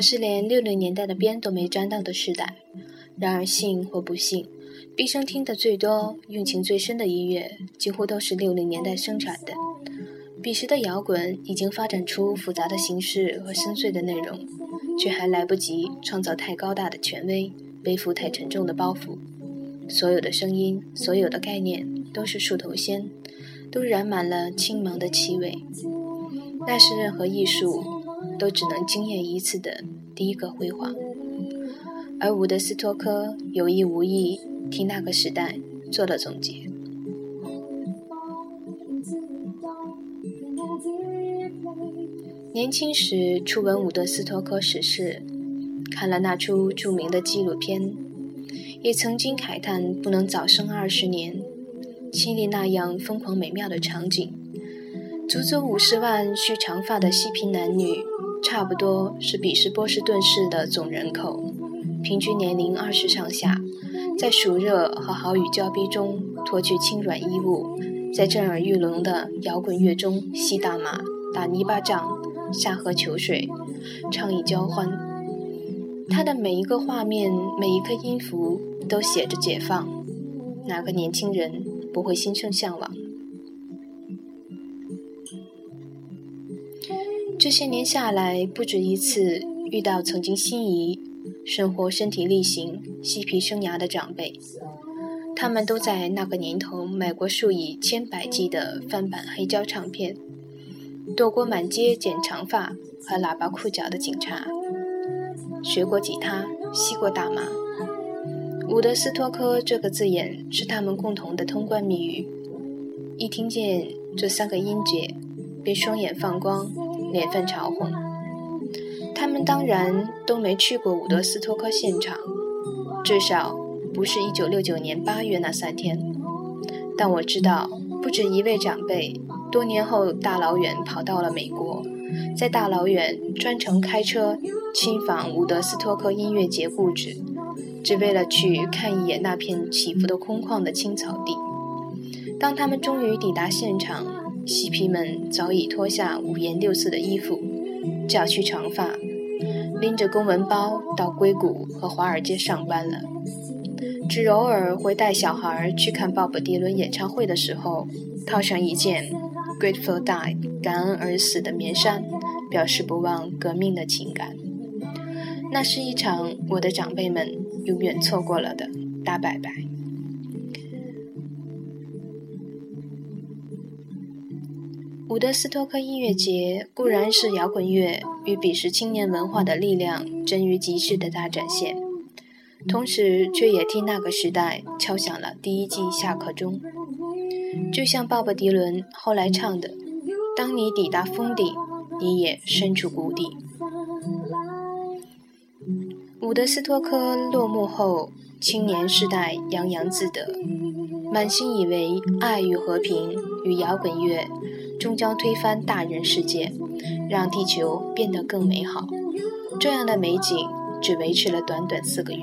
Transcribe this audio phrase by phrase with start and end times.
[0.00, 2.56] 我是连六零年代的边都没沾到的时代。
[3.18, 4.48] 然而幸或不幸，
[4.96, 9.52] 毕生听的最多、用情最深的音乐，几乎都是六零年代生产的。
[10.42, 14.40] 彼时的摇滚已经发展出复杂的形式和深邃的内容，
[14.98, 17.52] 却还来不及创造太高大的权威，
[17.84, 19.18] 背负太沉重的包袱。
[19.86, 23.10] 所有的声音，所有的概念，都是树头仙，
[23.70, 25.58] 都染满了青芒的气味。
[26.66, 27.99] 那是任何艺术
[28.38, 29.82] 都只能惊艳一次的
[30.14, 30.94] 第一个辉煌。
[32.20, 34.38] 而伍德斯托克有意无意
[34.70, 35.58] 替那个时代
[35.90, 36.68] 做了总结。
[42.52, 45.22] 年轻时初闻伍德斯托克史事，
[45.90, 47.94] 看了那出著名的纪录片，
[48.82, 51.40] 也曾经慨叹不能早生二十年，
[52.12, 54.30] 亲历那样疯狂美妙的场景。
[55.28, 58.02] 足足五十万蓄长发的嬉皮男女，
[58.42, 61.54] 差不多是彼时波士顿市的总人口，
[62.02, 63.60] 平均年龄二十上下，
[64.18, 67.78] 在暑热和豪雨交逼中脱去轻软衣物，
[68.14, 71.00] 在震耳欲聋的摇滚乐中吸大麻、
[71.32, 72.18] 打泥巴仗。
[72.52, 73.48] 下河求水，
[74.10, 74.90] 畅意交欢。
[76.08, 77.30] 他的每一个画面，
[77.60, 79.88] 每一个音符，都写着解放。
[80.66, 82.90] 哪个年轻人不会心生向往？
[87.40, 91.00] 这些年下来，不止一次遇到曾经心仪、
[91.42, 94.38] 生活身体力行、嬉皮生涯的长辈，
[95.34, 100.14] 他们都在那个年头买过数以千百计的翻版黑胶唱片。
[101.16, 104.46] 躲过满街剪长发和喇叭裤脚的警察，
[105.64, 107.48] 学过吉他，吸过大麻。
[108.68, 112.28] 伍德斯托克这个字眼是他们共同的通关密语。
[113.16, 115.14] 一听见这三个音节，
[115.64, 116.70] 便双眼放光，
[117.12, 117.90] 脸泛潮红。
[119.14, 122.16] 他们当然都没去过伍德斯托克现场，
[123.04, 123.54] 至少
[123.92, 125.98] 不是一九六九年八月那三天。
[126.96, 127.68] 但我知道，
[128.02, 129.20] 不止一位长辈。
[129.50, 131.82] 多年后，大老远跑到了美国，
[132.36, 134.38] 在大老远专程开车
[134.72, 137.16] 亲访伍德斯托克音乐节故址，
[137.82, 141.34] 只为了去看一眼那片起伏的空旷的青草地。
[142.38, 144.06] 当他们终于抵达现场，
[144.46, 147.40] 嬉皮们早已脱下五颜六色的衣服，
[148.08, 148.90] 绞去长发，
[149.80, 153.00] 拎着公文包到硅谷和华尔街上班了。
[154.08, 157.86] 只偶尔会带小孩去看鲍勃迪伦演唱会的时候，
[158.26, 159.10] 套上一件。
[159.60, 162.02] Grateful die，感恩而死的棉衫，
[162.50, 164.34] 表示不忘革命的情感。
[165.52, 167.28] 那是一场我的长辈们
[167.66, 168.70] 永远错过了的
[169.04, 169.69] 大拜拜。
[175.10, 181.76] 伍德斯托克音乐节固然是摇滚乐与彼时青年文化的力量臻于极致的大展现，
[182.68, 186.60] 同时却也替那个时代敲响了第一季下课钟。
[187.72, 189.72] 就像鲍勃迪伦后来唱的
[190.38, 191.52] ：“当你抵达峰顶，
[192.00, 193.24] 你也身处谷底。”
[196.22, 200.32] 伍德斯托克落幕后，青年世代洋洋自得，
[201.12, 204.28] 满心以为爱与和平与摇滚乐
[204.80, 206.52] 终将推翻大人世界，
[207.08, 208.88] 让地球变得更美好。
[209.60, 210.48] 这样的美景
[210.82, 212.22] 只维持了短短四个月。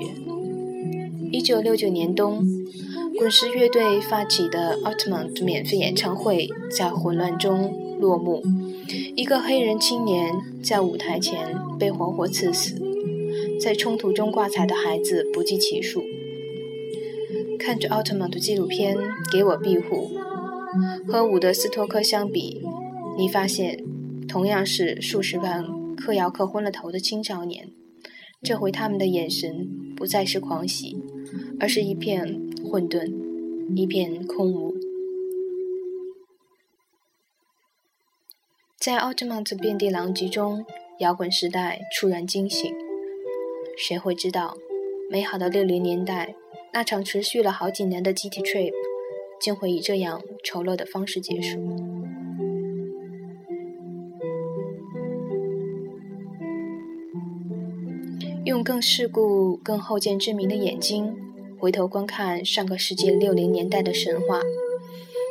[1.30, 2.46] 一九六九年冬。
[3.16, 8.44] 滚石乐队发起的奥特曼免费演唱会在混乱中落幕。
[9.16, 12.80] 一个黑人青年在舞台前被活活刺死，
[13.60, 16.04] 在冲突中挂彩的孩子不计其数。
[17.58, 18.96] 看着奥特曼的纪录片
[19.32, 20.12] 给我庇护，
[21.06, 22.62] 和伍德斯托克相比，
[23.16, 23.84] 你发现
[24.26, 25.64] 同样是数十万
[25.96, 27.70] 嗑药嗑昏了头的青少年，
[28.42, 30.96] 这回他们的眼神不再是狂喜，
[31.58, 32.46] 而是一片。
[32.70, 33.10] 混沌，
[33.74, 34.74] 一片空无。
[38.78, 40.66] 在奥特曼的遍地狼藉中，
[40.98, 42.74] 摇滚时代突然惊醒。
[43.78, 44.54] 谁会知道，
[45.08, 46.34] 美好的六零年代，
[46.74, 48.72] 那场持续了好几年的集体 trip，
[49.40, 51.58] 竟会以这样丑陋的方式结束？
[58.44, 61.14] 用更世故、更后见之明的眼睛。
[61.60, 64.40] 回头观看上个世纪六零年代的神话，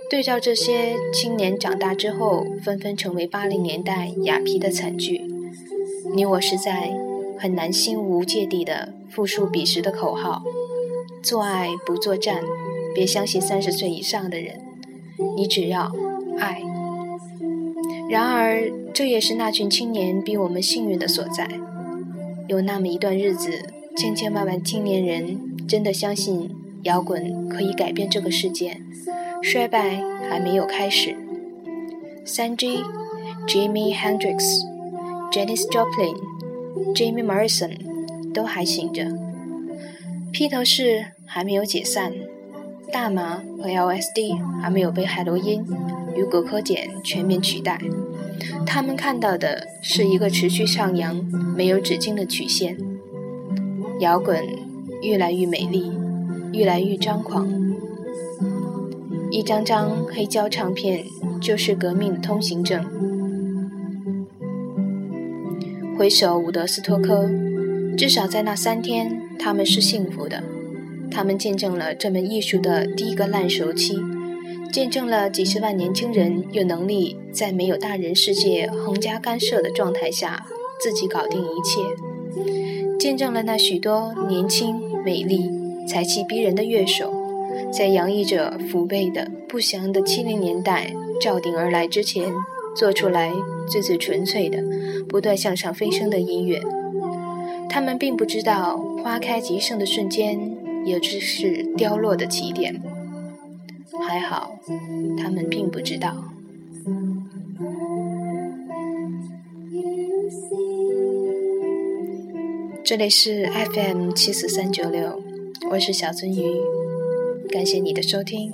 [0.09, 5.21] 对照这些青年长大之后纷纷成为八零年代雅皮的惨剧，
[6.13, 6.91] 你我实在
[7.39, 10.43] 很难心无芥蒂地复述彼时的口号：
[11.23, 12.43] 做爱不作战，
[12.97, 14.59] 别相信三十岁以上的人，
[15.35, 15.91] 你只要
[16.39, 16.63] 爱。
[18.09, 21.47] 然而，这也是那群青年比我们幸运的所在。
[22.47, 23.51] 有那么一段日子，
[23.95, 26.49] 千千万万青年人真的相信
[26.85, 28.81] 摇滚可以改变这个世界。
[29.43, 31.15] 衰败还没有开始。
[32.25, 32.79] 三 G、
[33.47, 34.63] Jimmy Hendrix、
[35.31, 36.17] Janis Joplin、
[36.95, 37.77] Jimmy Morrison
[38.33, 39.05] 都还醒着。
[40.31, 42.11] 披头士还没有解散。
[42.91, 45.65] 大麻和 LSD 还没有被海洛因
[46.15, 47.79] 与葛科碱全面取代。
[48.65, 51.15] 他们看到的是一个持续上扬、
[51.55, 52.77] 没有止境的曲线。
[53.99, 54.43] 摇滚
[55.01, 55.91] 越来越美丽，
[56.53, 57.47] 越来越张狂。
[59.31, 61.03] 一张张黑胶唱片
[61.41, 62.85] 就是革命的通行证。
[65.97, 67.29] 回首伍德斯托克，
[67.97, 70.43] 至少在那三天，他们是幸福的。
[71.11, 73.97] 他们见证了这门艺术的第一个烂熟期，
[74.71, 80.45] 见证了几十万年轻人有能力在没有大人世界横加干涉的状态下
[80.79, 81.81] 自己搞定一切，
[82.99, 85.49] 见证了那许多年轻、美丽、
[85.87, 87.11] 才气逼人的乐手，
[87.71, 92.31] 在洋溢着父辈的不祥的七零年代照顶而来之前，
[92.75, 93.31] 做出来
[93.67, 94.61] 最最纯粹的、
[95.09, 96.61] 不断向上飞升的音乐。
[97.69, 100.56] 他们并不知道花开极盛的瞬间。
[100.87, 102.81] 也只是凋落的起点。
[104.07, 104.57] 还好，
[105.17, 106.15] 他们并不知道。
[112.85, 115.21] 这里是 FM 七四三九六，
[115.71, 116.61] 我是小鳟鱼，
[117.49, 118.53] 感谢你的收听。